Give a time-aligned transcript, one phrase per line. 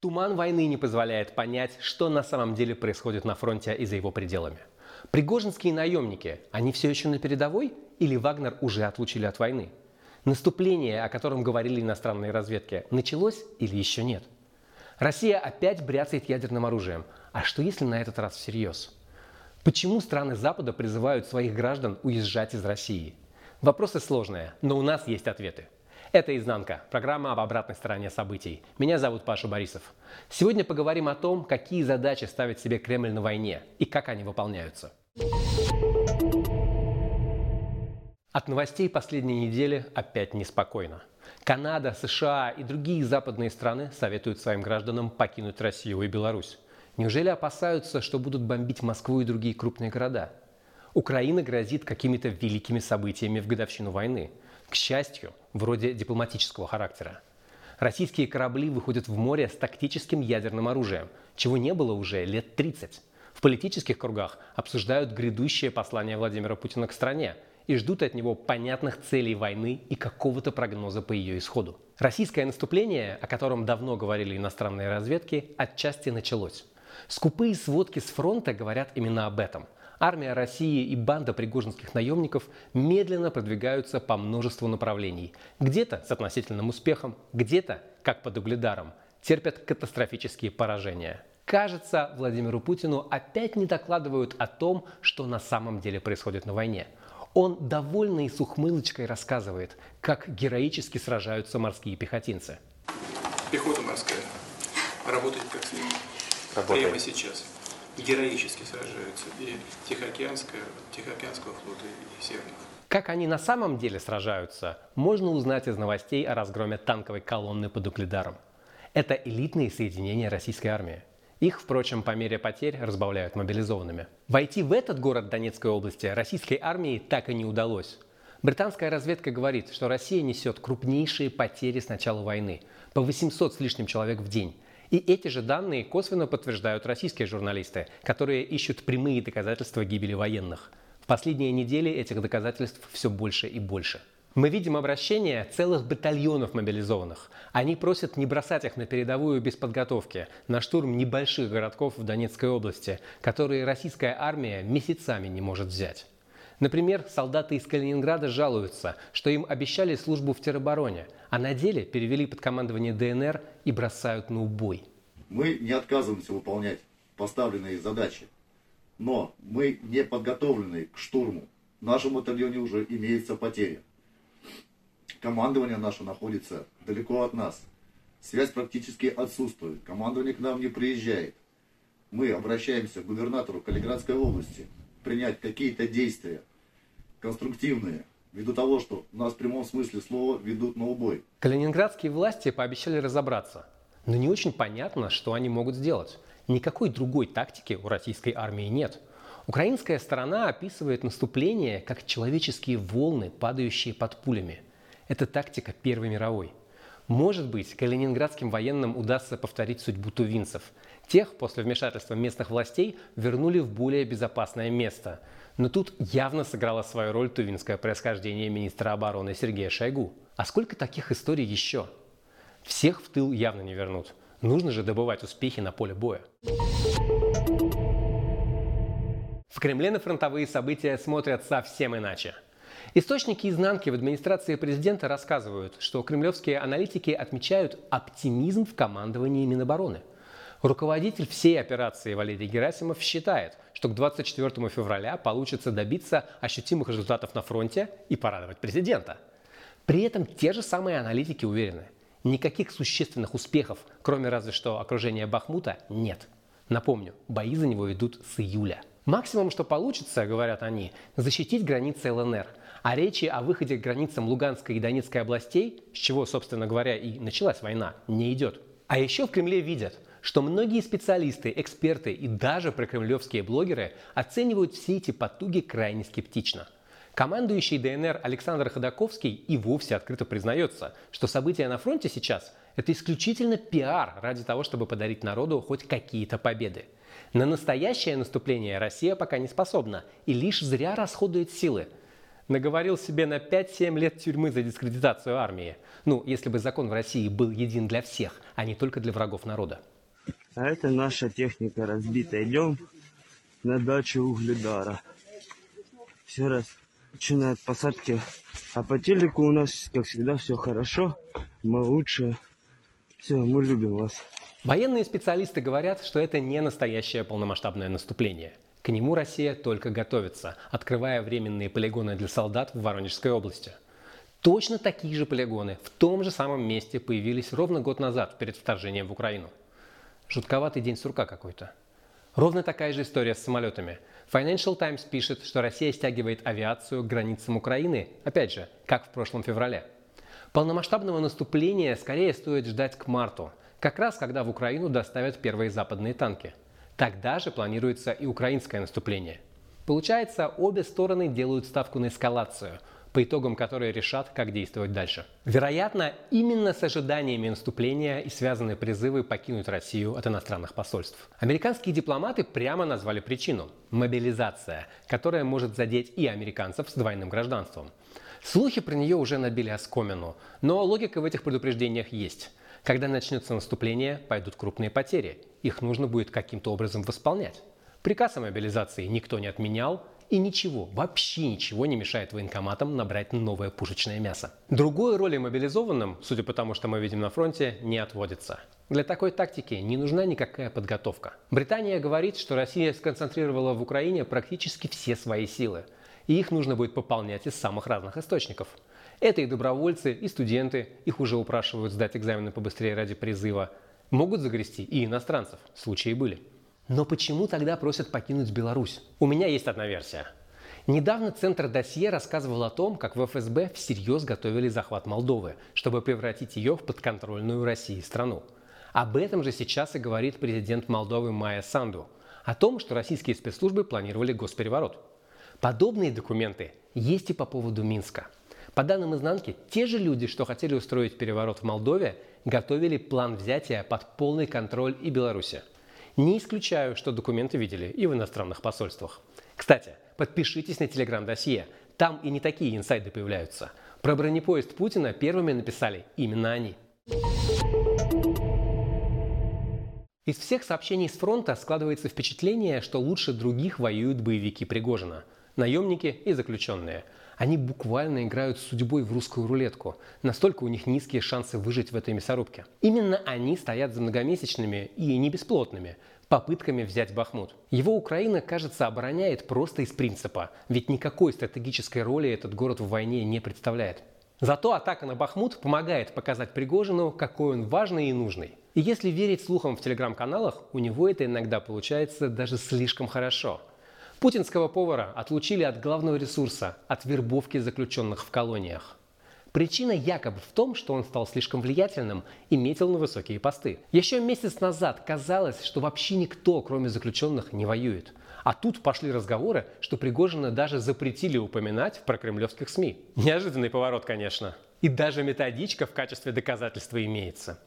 [0.00, 4.10] Туман войны не позволяет понять, что на самом деле происходит на фронте и за его
[4.10, 4.58] пределами.
[5.10, 9.70] Пригожинские наемники, они все еще на передовой или Вагнер уже отлучили от войны?
[10.24, 14.24] Наступление, о котором говорили иностранные разведки, началось или еще нет?
[14.98, 17.04] Россия опять бряцает ядерным оружием.
[17.32, 18.94] А что если на этот раз всерьез?
[19.64, 23.14] Почему страны Запада призывают своих граждан уезжать из России?
[23.62, 25.68] Вопросы сложные, но у нас есть ответы.
[26.12, 28.62] Это «Изнанка»– программа об обратной стороне событий.
[28.78, 29.82] Меня зовут Паша Борисов.
[30.30, 34.92] Сегодня поговорим о том, какие задачи ставит себе Кремль на войне и как они выполняются.
[38.32, 41.02] От новостей последней недели опять неспокойно.
[41.44, 46.58] Канада, США и другие западные страны советуют своим гражданам покинуть Россию и Беларусь.
[46.96, 50.32] Неужели опасаются, что будут бомбить Москву и другие крупные города?
[50.94, 54.30] Украина грозит какими-то великими событиями в годовщину войны–
[54.70, 57.20] к счастью, вроде дипломатического характера.
[57.80, 63.02] Российские корабли выходят в море с тактическим ядерным оружием, чего не было уже лет 30.
[63.34, 69.00] В политических кругах обсуждают грядущее послание Владимира Путина к стране и ждут от него понятных
[69.02, 71.78] целей войны и какого-то прогноза по ее исходу.
[71.98, 76.64] Российское наступление, о котором давно говорили иностранные разведки, отчасти началось.
[77.08, 79.66] Скупые сводки с фронта говорят именно об этом–
[80.02, 85.34] Армия России и банда пригожинских наемников медленно продвигаются по множеству направлений.
[85.60, 91.22] Где-то с относительным успехом, где-то, как под Угледаром, терпят катастрофические поражения.
[91.44, 96.86] Кажется, Владимиру Путину опять не докладывают о том, что на самом деле происходит на войне.
[97.34, 102.58] Он довольный с ухмылочкой рассказывает, как героически сражаются морские пехотинцы.
[103.52, 104.16] Пехота морская
[105.06, 105.92] работает как следует.
[106.66, 107.44] Прямо сейчас
[108.00, 109.56] героически сражаются и
[109.88, 110.60] Тихоокеанского,
[110.92, 112.54] Тихоокеанского флота и Северного.
[112.88, 117.86] Как они на самом деле сражаются, можно узнать из новостей о разгроме танковой колонны под
[117.86, 118.36] Угледаром.
[118.94, 121.02] Это элитные соединения российской армии.
[121.38, 124.08] Их, впрочем, по мере потерь разбавляют мобилизованными.
[124.28, 127.98] Войти в этот город Донецкой области российской армии так и не удалось.
[128.42, 133.86] Британская разведка говорит, что Россия несет крупнейшие потери с начала войны– по 800 с лишним
[133.86, 134.56] человек в день–
[134.90, 140.70] и эти же данные косвенно подтверждают российские журналисты, которые ищут прямые доказательства гибели военных.
[141.00, 144.00] В последние недели этих доказательств все больше и больше.
[144.36, 147.32] Мы видим обращение целых батальонов мобилизованных.
[147.52, 152.50] Они просят не бросать их на передовую без подготовки, на штурм небольших городков в Донецкой
[152.50, 156.06] области, которые российская армия месяцами не может взять.
[156.60, 162.26] Например, солдаты из Калининграда жалуются, что им обещали службу в теробороне, а на деле перевели
[162.26, 164.82] под командование ДНР и бросают на убой.
[165.28, 166.80] Мы не отказываемся выполнять
[167.16, 168.26] поставленные задачи,
[168.98, 171.48] но мы не подготовлены к штурму.
[171.80, 173.80] В нашем батальоне уже имеется потеря.
[175.20, 177.62] Командование наше находится далеко от нас.
[178.20, 179.82] Связь практически отсутствует.
[179.84, 181.34] Командование к нам не приезжает.
[182.10, 184.66] Мы обращаемся к губернатору Калининградской области
[185.04, 186.42] принять какие-то действия
[187.20, 191.24] конструктивные, ввиду того, что нас в прямом смысле слова ведут на убой.
[191.38, 193.66] Калининградские власти пообещали разобраться,
[194.06, 196.18] но не очень понятно, что они могут сделать.
[196.48, 199.00] Никакой другой тактики у российской армии нет.
[199.46, 204.62] Украинская сторона описывает наступление как человеческие волны, падающие под пулями.
[205.08, 206.52] Это тактика Первой мировой.
[207.08, 210.62] Может быть, калининградским военным удастся повторить судьбу тувинцев.
[211.10, 215.20] Тех после вмешательства местных властей вернули в более безопасное место–
[215.60, 220.14] но тут явно сыграло свою роль тувинское происхождение министра обороны Сергея Шойгу.
[220.36, 221.86] А сколько таких историй еще?
[222.62, 224.14] Всех в тыл явно не вернут.
[224.40, 226.22] Нужно же добывать успехи на поле боя.
[229.48, 232.34] В Кремле на фронтовые события смотрят совсем иначе.
[232.94, 240.00] Источники изнанки в администрации президента рассказывают, что кремлевские аналитики отмечают оптимизм в командовании Минобороны.
[240.62, 247.40] Руководитель всей операции Валерий Герасимов считает, что к 24 февраля получится добиться ощутимых результатов на
[247.40, 249.16] фронте и порадовать президента.
[249.86, 251.84] При этом те же самые аналитики уверены,
[252.24, 256.28] никаких существенных успехов, кроме разве что окружения Бахмута, нет.
[256.68, 258.82] Напомню, бои за него идут с июля.
[259.06, 262.46] Максимум, что получится, говорят они, защитить границы ЛНР.
[262.82, 267.18] А речи о выходе к границам Луганской и Донецкой областей, с чего, собственно говоря, и
[267.18, 268.60] началась война, не идет.
[268.88, 274.96] А еще в Кремле видят– что многие специалисты, эксперты и даже прокремлевские блогеры оценивают все
[274.96, 276.68] эти потуги крайне скептично.
[277.14, 283.56] Командующий ДНР Александр Ходаковский и вовсе открыто признается, что события на фронте сейчас– это исключительно
[283.56, 286.86] пиар ради того, чтобы подарить народу хоть какие-то победы.
[287.32, 291.88] На настоящее наступление Россия пока не способна и лишь зря расходует силы.
[292.48, 295.76] наговорил себе на 5-7 лет тюрьмы за дискредитацию армии.
[296.04, 299.44] Ну, если бы закон в России был един для всех, а не только для врагов
[299.44, 299.80] народа.
[300.54, 302.42] А это наша техника разбита.
[302.42, 302.78] Идем
[303.62, 305.00] на дачу Угледара.
[306.24, 306.66] Все раз
[307.12, 308.20] начинают посадки.
[308.74, 311.16] А по телеку у нас, как всегда, все хорошо.
[311.62, 312.36] Мы лучше.
[313.18, 314.22] Все, мы любим вас.
[314.64, 318.54] Военные специалисты говорят, что это не настоящее полномасштабное наступление.
[318.82, 323.72] К нему Россия только готовится, открывая временные полигоны для солдат в Воронежской области.
[324.40, 329.08] Точно такие же полигоны в том же самом месте появились ровно год назад, перед вторжением
[329.08, 329.50] в Украину.
[330.30, 331.72] Жутковатый день сурка какой-то.
[332.36, 333.98] Ровно такая же история с самолетами.
[334.32, 339.42] Financial Times пишет, что Россия стягивает авиацию к границам Украины, опять же, как в прошлом
[339.42, 339.84] феврале.
[340.52, 343.50] Полномасштабного наступления скорее стоит ждать к марту,
[343.80, 346.54] как раз когда в Украину доставят первые западные танки.
[346.96, 349.40] Тогда же планируется и украинское наступление.
[349.84, 352.78] Получается, обе стороны делают ставку на эскалацию–
[353.12, 355.26] по итогам которой решат, как действовать дальше.
[355.44, 361.28] Вероятно, именно с ожиданиями наступления и связаны призывы покинуть Россию от иностранных посольств.
[361.38, 367.90] Американские дипломаты прямо назвали причину– мобилизация, которая может задеть и американцев с двойным гражданством.
[368.42, 372.50] Слухи про нее уже набили оскомину, но логика в этих предупреждениях есть.
[372.84, 375.42] Когда начнется наступление, пойдут крупные потери.
[375.62, 377.62] Их нужно будет каким-то образом восполнять.
[378.02, 383.70] Приказ о мобилизации никто не отменял, и ничего, вообще ничего не мешает военкоматам набрать новое
[383.70, 384.54] пушечное мясо.
[384.70, 388.60] Другой роли мобилизованным, судя по тому, что мы видим на фронте, не отводится.
[388.88, 391.34] Для такой тактики не нужна никакая подготовка.
[391.50, 395.84] Британия говорит, что Россия сконцентрировала в Украине практически все свои силы,
[396.28, 398.68] и их нужно будет пополнять из самых разных источников.
[399.18, 403.70] Это и добровольцы, и студенты, их уже упрашивают сдать экзамены побыстрее ради призыва.
[404.10, 406.40] Могут загрести и иностранцев, случаи были.
[406.90, 409.00] Но почему тогда просят покинуть Беларусь?
[409.20, 410.26] У меня есть одна версия.
[410.88, 416.56] Недавно Центр досье рассказывал о том, как в ФСБ всерьез готовили захват Молдовы, чтобы превратить
[416.56, 418.42] ее в подконтрольную России страну.
[418.92, 422.08] Об этом же сейчас и говорит президент Молдовы Майя Санду.
[422.44, 424.98] О том, что российские спецслужбы планировали госпереворот.
[425.60, 428.26] Подобные документы есть и по поводу Минска.
[428.74, 433.84] По данным изнанки, те же люди, что хотели устроить переворот в Молдове, готовили план взятия
[433.84, 435.62] под полный контроль и Беларуси.
[436.16, 439.20] Не исключаю, что документы видели и в иностранных посольствах.
[439.56, 441.66] Кстати, подпишитесь на телеграм-досье.
[441.96, 443.70] Там и не такие инсайды появляются.
[444.02, 446.74] Про бронепоезд Путина первыми написали именно они.
[450.26, 455.24] Из всех сообщений с фронта складывается впечатление, что лучше других воюют боевики Пригожина.
[455.56, 457.04] Наемники и заключенные.
[457.40, 459.96] Они буквально играют с судьбой в русскую рулетку.
[460.22, 462.66] Настолько у них низкие шансы выжить в этой мясорубке.
[462.82, 465.96] Именно они стоят за многомесячными и не бесплотными
[466.28, 467.54] попытками взять Бахмут.
[467.70, 473.24] Его Украина, кажется, обороняет просто из принципа, ведь никакой стратегической роли этот город в войне
[473.24, 474.02] не представляет.
[474.42, 478.58] Зато атака на Бахмут помогает показать Пригожину, какой он важный и нужный.
[478.74, 483.62] И если верить слухам в телеграм-каналах, у него это иногда получается даже слишком хорошо–
[484.20, 488.98] Путинского повара отлучили от главного ресурса, от вербовки заключенных в колониях.
[489.50, 493.78] Причина якобы в том, что он стал слишком влиятельным и метил на высокие посты.
[493.92, 498.12] Еще месяц назад казалось, что вообще никто, кроме заключенных, не воюет.
[498.44, 503.00] А тут пошли разговоры, что Пригожина даже запретили упоминать в прокремлевских СМИ.
[503.16, 504.54] Неожиданный поворот, конечно.
[504.82, 507.58] И даже методичка в качестве доказательства имеется.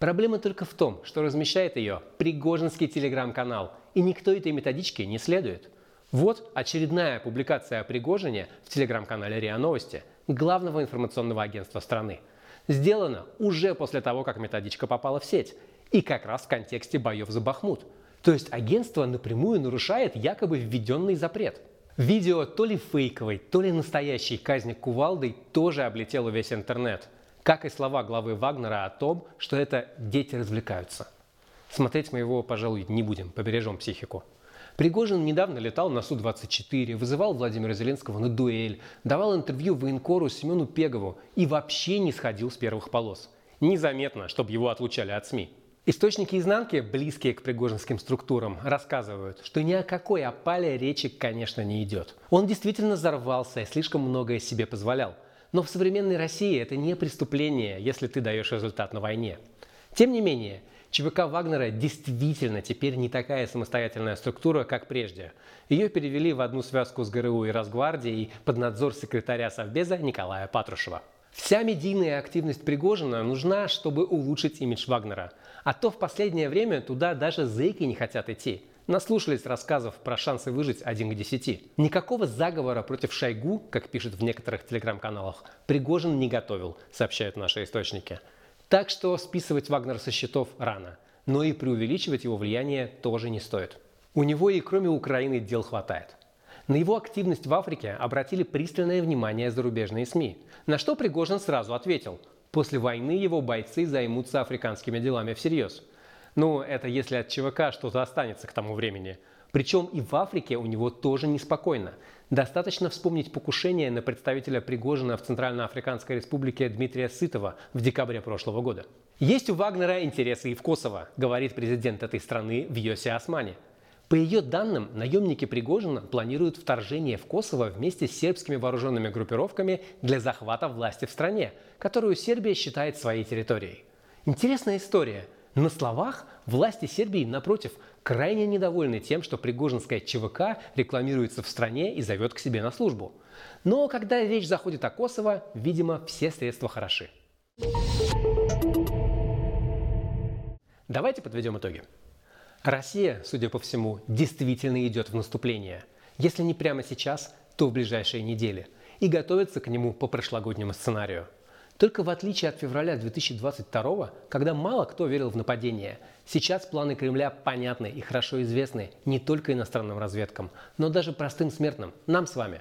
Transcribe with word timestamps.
Проблема 0.00 0.40
только 0.40 0.64
в 0.64 0.74
том, 0.74 1.00
что 1.04 1.22
размещает 1.22 1.76
ее 1.76 2.02
Пригожинский 2.18 2.88
телеграм-канал, 2.88 3.72
и 3.94 4.02
никто 4.02 4.32
этой 4.32 4.50
методичке 4.50 5.06
не 5.06 5.18
следует. 5.18 5.68
Вот 6.12 6.50
очередная 6.52 7.20
публикация 7.20 7.80
о 7.80 7.84
Пригожине 7.84 8.46
в 8.64 8.68
телеграм-канале 8.68 9.40
РИА 9.40 9.56
Новости, 9.56 10.04
главного 10.28 10.82
информационного 10.82 11.42
агентства 11.42 11.80
страны. 11.80 12.20
Сделано 12.68 13.24
уже 13.38 13.74
после 13.74 14.02
того, 14.02 14.22
как 14.22 14.36
методичка 14.36 14.86
попала 14.86 15.20
в 15.20 15.24
сеть. 15.24 15.54
И 15.90 16.02
как 16.02 16.26
раз 16.26 16.42
в 16.42 16.48
контексте 16.48 16.98
боев 16.98 17.30
за 17.30 17.40
Бахмут. 17.40 17.86
То 18.22 18.32
есть 18.32 18.52
агентство 18.52 19.06
напрямую 19.06 19.60
нарушает 19.60 20.14
якобы 20.14 20.58
введенный 20.58 21.14
запрет. 21.14 21.62
Видео 21.96 22.44
то 22.44 22.66
ли 22.66 22.76
фейковой, 22.76 23.38
то 23.38 23.62
ли 23.62 23.72
настоящей 23.72 24.36
казни 24.36 24.74
кувалдой 24.74 25.34
тоже 25.52 25.84
облетело 25.84 26.28
весь 26.28 26.52
интернет. 26.52 27.08
Как 27.42 27.64
и 27.64 27.70
слова 27.70 28.02
главы 28.02 28.34
Вагнера 28.34 28.84
о 28.84 28.90
том, 28.90 29.26
что 29.38 29.56
это 29.56 29.88
дети 29.96 30.34
развлекаются. 30.34 31.08
Смотреть 31.70 32.12
мы 32.12 32.18
его, 32.18 32.42
пожалуй, 32.42 32.84
не 32.86 33.02
будем, 33.02 33.30
побережем 33.30 33.78
психику. 33.78 34.24
Пригожин 34.76 35.24
недавно 35.24 35.58
летал 35.58 35.90
на 35.90 36.02
Су-24, 36.02 36.96
вызывал 36.96 37.34
Владимира 37.34 37.74
Зеленского 37.74 38.18
на 38.18 38.28
дуэль, 38.28 38.80
давал 39.04 39.36
интервью 39.36 39.74
военкору 39.74 40.28
Семену 40.28 40.66
Пегову 40.66 41.18
и 41.36 41.46
вообще 41.46 41.98
не 41.98 42.12
сходил 42.12 42.50
с 42.50 42.56
первых 42.56 42.90
полос. 42.90 43.30
Незаметно, 43.60 44.28
чтобы 44.28 44.50
его 44.50 44.70
отлучали 44.70 45.10
от 45.10 45.26
СМИ. 45.26 45.50
Источники 45.84 46.36
изнанки, 46.36 46.80
близкие 46.80 47.34
к 47.34 47.42
пригожинским 47.42 47.98
структурам, 47.98 48.58
рассказывают, 48.62 49.40
что 49.42 49.62
ни 49.62 49.72
о 49.72 49.82
какой 49.82 50.24
опале 50.24 50.78
речи, 50.78 51.08
конечно, 51.08 51.62
не 51.62 51.82
идет. 51.82 52.14
Он 52.30 52.46
действительно 52.46 52.94
взорвался 52.94 53.60
и 53.60 53.66
слишком 53.66 54.02
многое 54.02 54.38
себе 54.38 54.64
позволял. 54.64 55.16
Но 55.50 55.62
в 55.62 55.68
современной 55.68 56.16
России 56.16 56.58
это 56.58 56.76
не 56.76 56.96
преступление, 56.96 57.82
если 57.82 58.06
ты 58.06 58.20
даешь 58.20 58.52
результат 58.52 58.94
на 58.94 59.00
войне. 59.00 59.38
Тем 59.94 60.12
не 60.12 60.20
менее, 60.20 60.62
ЧВК 60.92 61.20
Вагнера 61.20 61.70
действительно 61.70 62.60
теперь 62.60 62.96
не 62.96 63.08
такая 63.08 63.46
самостоятельная 63.46 64.14
структура, 64.14 64.64
как 64.64 64.88
прежде. 64.88 65.32
Ее 65.70 65.88
перевели 65.88 66.34
в 66.34 66.42
одну 66.42 66.62
связку 66.62 67.02
с 67.02 67.08
ГРУ 67.08 67.46
и 67.46 67.50
Росгвардией 67.50 68.30
под 68.44 68.58
надзор 68.58 68.92
секретаря 68.92 69.50
Совбеза 69.50 69.96
Николая 69.96 70.46
Патрушева. 70.48 71.02
Вся 71.30 71.62
медийная 71.62 72.18
активность 72.18 72.62
Пригожина 72.62 73.22
нужна, 73.22 73.68
чтобы 73.68 74.04
улучшить 74.04 74.60
имидж 74.60 74.84
Вагнера. 74.86 75.32
А 75.64 75.72
то 75.72 75.90
в 75.90 75.98
последнее 75.98 76.50
время 76.50 76.82
туда 76.82 77.14
даже 77.14 77.46
зэки 77.46 77.84
не 77.84 77.94
хотят 77.94 78.28
идти. 78.28 78.62
Наслушались 78.86 79.46
рассказов 79.46 79.94
про 79.94 80.18
шансы 80.18 80.52
выжить 80.52 80.82
1 80.82 81.10
к 81.10 81.14
10. 81.14 81.78
Никакого 81.78 82.26
заговора 82.26 82.82
против 82.82 83.14
Шойгу, 83.14 83.60
как 83.70 83.88
пишет 83.88 84.16
в 84.16 84.22
некоторых 84.22 84.66
телеграм-каналах, 84.66 85.42
Пригожин 85.66 86.18
не 86.18 86.28
готовил, 86.28 86.76
сообщают 86.92 87.36
наши 87.38 87.62
источники. 87.62 88.20
Так 88.72 88.88
что 88.88 89.14
списывать 89.18 89.68
Вагнера 89.68 89.98
со 89.98 90.10
счетов 90.10 90.48
рано. 90.56 90.96
Но 91.26 91.42
и 91.42 91.52
преувеличивать 91.52 92.24
его 92.24 92.38
влияние 92.38 92.86
тоже 92.86 93.28
не 93.28 93.38
стоит. 93.38 93.76
У 94.14 94.22
него 94.22 94.48
и 94.48 94.62
кроме 94.62 94.88
Украины 94.88 95.40
дел 95.40 95.62
хватает. 95.62 96.16
На 96.68 96.76
его 96.76 96.96
активность 96.96 97.46
в 97.46 97.52
Африке 97.52 97.92
обратили 97.92 98.44
пристальное 98.44 99.02
внимание 99.02 99.50
зарубежные 99.50 100.06
СМИ, 100.06 100.38
на 100.64 100.78
что 100.78 100.96
Пригожин 100.96 101.38
сразу 101.38 101.74
ответил– 101.74 102.18
После 102.52 102.78
войны 102.78 103.12
его 103.12 103.40
бойцы 103.40 103.86
займутся 103.86 104.42
африканскими 104.42 104.98
делами 104.98 105.32
всерьез. 105.32 105.82
Ну, 106.34 106.60
это 106.60 106.86
если 106.86 107.16
от 107.16 107.28
ЧВК 107.28 107.72
что-то 107.72 108.02
останется 108.02 108.46
к 108.46 108.52
тому 108.52 108.74
времени. 108.74 109.18
Причем 109.52 109.86
и 109.86 110.02
в 110.02 110.14
Африке 110.14 110.58
у 110.58 110.66
него 110.66 110.90
тоже 110.90 111.26
неспокойно. 111.28 111.94
Достаточно 112.32 112.88
вспомнить 112.88 113.30
покушение 113.30 113.90
на 113.90 114.00
представителя 114.00 114.62
Пригожина 114.62 115.18
в 115.18 115.22
Центральноафриканской 115.22 116.16
республике 116.16 116.70
Дмитрия 116.70 117.10
Сытова 117.10 117.56
в 117.74 117.82
декабре 117.82 118.22
прошлого 118.22 118.62
года. 118.62 118.86
Есть 119.18 119.50
у 119.50 119.54
Вагнера 119.54 120.02
интересы 120.02 120.50
и 120.50 120.54
в 120.54 120.62
Косово, 120.62 121.10
говорит 121.18 121.54
президент 121.54 122.02
этой 122.02 122.20
страны 122.20 122.66
в 122.70 122.74
Йосе 122.74 123.12
Османе. 123.12 123.52
По 124.08 124.14
ее 124.14 124.40
данным, 124.40 124.88
наемники 124.94 125.44
Пригожина 125.44 126.00
планируют 126.00 126.56
вторжение 126.56 127.18
в 127.18 127.26
Косово 127.26 127.66
вместе 127.66 128.08
с 128.08 128.18
сербскими 128.18 128.56
вооруженными 128.56 129.10
группировками 129.10 129.82
для 130.00 130.18
захвата 130.18 130.68
власти 130.68 131.04
в 131.04 131.10
стране, 131.10 131.52
которую 131.78 132.16
Сербия 132.16 132.54
считает 132.54 132.96
своей 132.96 133.24
территорией. 133.24 133.84
Интересная 134.24 134.78
история. 134.78 135.26
На 135.54 135.68
словах 135.68 136.26
власти 136.46 136.86
Сербии, 136.86 137.26
напротив, 137.26 137.72
крайне 138.02 138.46
недовольны 138.46 139.00
тем, 139.00 139.22
что 139.22 139.36
Пригожинская 139.36 140.00
ЧВК 140.00 140.58
рекламируется 140.76 141.42
в 141.42 141.48
стране 141.48 141.94
и 141.94 142.00
зовет 142.00 142.32
к 142.32 142.38
себе 142.38 142.62
на 142.62 142.70
службу. 142.70 143.12
Но 143.62 143.86
когда 143.88 144.20
речь 144.22 144.48
заходит 144.48 144.82
о 144.86 144.90
Косово, 144.90 145.44
видимо, 145.52 146.06
все 146.06 146.30
средства 146.30 146.70
хороши. 146.70 147.10
Давайте 150.88 151.20
подведем 151.20 151.58
итоги. 151.58 151.82
Россия, 152.62 153.20
судя 153.22 153.50
по 153.50 153.58
всему, 153.58 154.00
действительно 154.08 154.86
идет 154.86 155.10
в 155.10 155.14
наступление. 155.14 155.84
Если 156.16 156.42
не 156.42 156.54
прямо 156.54 156.82
сейчас, 156.82 157.34
то 157.56 157.68
в 157.68 157.72
ближайшие 157.72 158.22
недели. 158.22 158.68
И 159.00 159.08
готовится 159.08 159.60
к 159.60 159.68
нему 159.68 159.92
по 159.92 160.06
прошлогоднему 160.06 160.72
сценарию. 160.72 161.28
Только 161.78 162.02
в 162.02 162.10
отличие 162.10 162.48
от 162.50 162.58
февраля 162.58 162.96
2022, 162.96 164.10
когда 164.28 164.54
мало 164.54 164.84
кто 164.84 165.06
верил 165.06 165.30
в 165.30 165.36
нападение, 165.36 165.98
сейчас 166.26 166.64
планы 166.66 166.94
Кремля 166.94 167.30
понятны 167.30 167.90
и 167.90 168.00
хорошо 168.00 168.40
известны 168.42 168.90
не 169.04 169.18
только 169.18 169.52
иностранным 169.52 169.98
разведкам, 169.98 170.50
но 170.78 170.88
даже 170.88 171.12
простым 171.12 171.50
смертным, 171.50 171.92
нам 172.06 172.26
с 172.26 172.36
вами. 172.36 172.60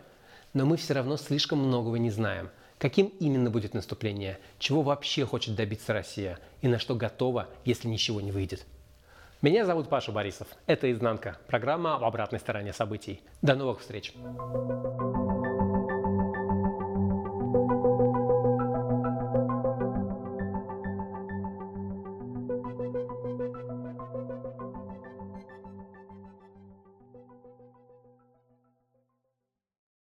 Но 0.54 0.66
мы 0.66 0.78
все 0.78 0.94
равно 0.94 1.18
слишком 1.18 1.60
многого 1.60 2.00
не 2.00 2.10
знаем. 2.10 2.50
Каким 2.78 3.14
именно 3.20 3.52
будет 3.52 3.76
наступление, 3.76 4.40
чего 4.58 4.82
вообще 4.82 5.24
хочет 5.24 5.56
добиться 5.56 5.94
Россия 5.94 6.40
и 6.62 6.68
на 6.68 6.80
что 6.80 6.96
готова, 6.96 7.48
если 7.64 7.88
ничего 7.88 8.22
не 8.22 8.32
выйдет. 8.32 8.66
Меня 9.42 9.66
зовут 9.66 9.88
Паша 9.88 10.12
Борисов. 10.12 10.48
Это 10.68 10.92
«Изнанка»– 10.92 11.38
программа 11.48 11.96
об 11.96 12.04
обратной 12.04 12.40
стороне 12.40 12.74
событий. 12.74 13.22
До 13.42 13.56
новых 13.56 13.82
встреч! 13.82 14.14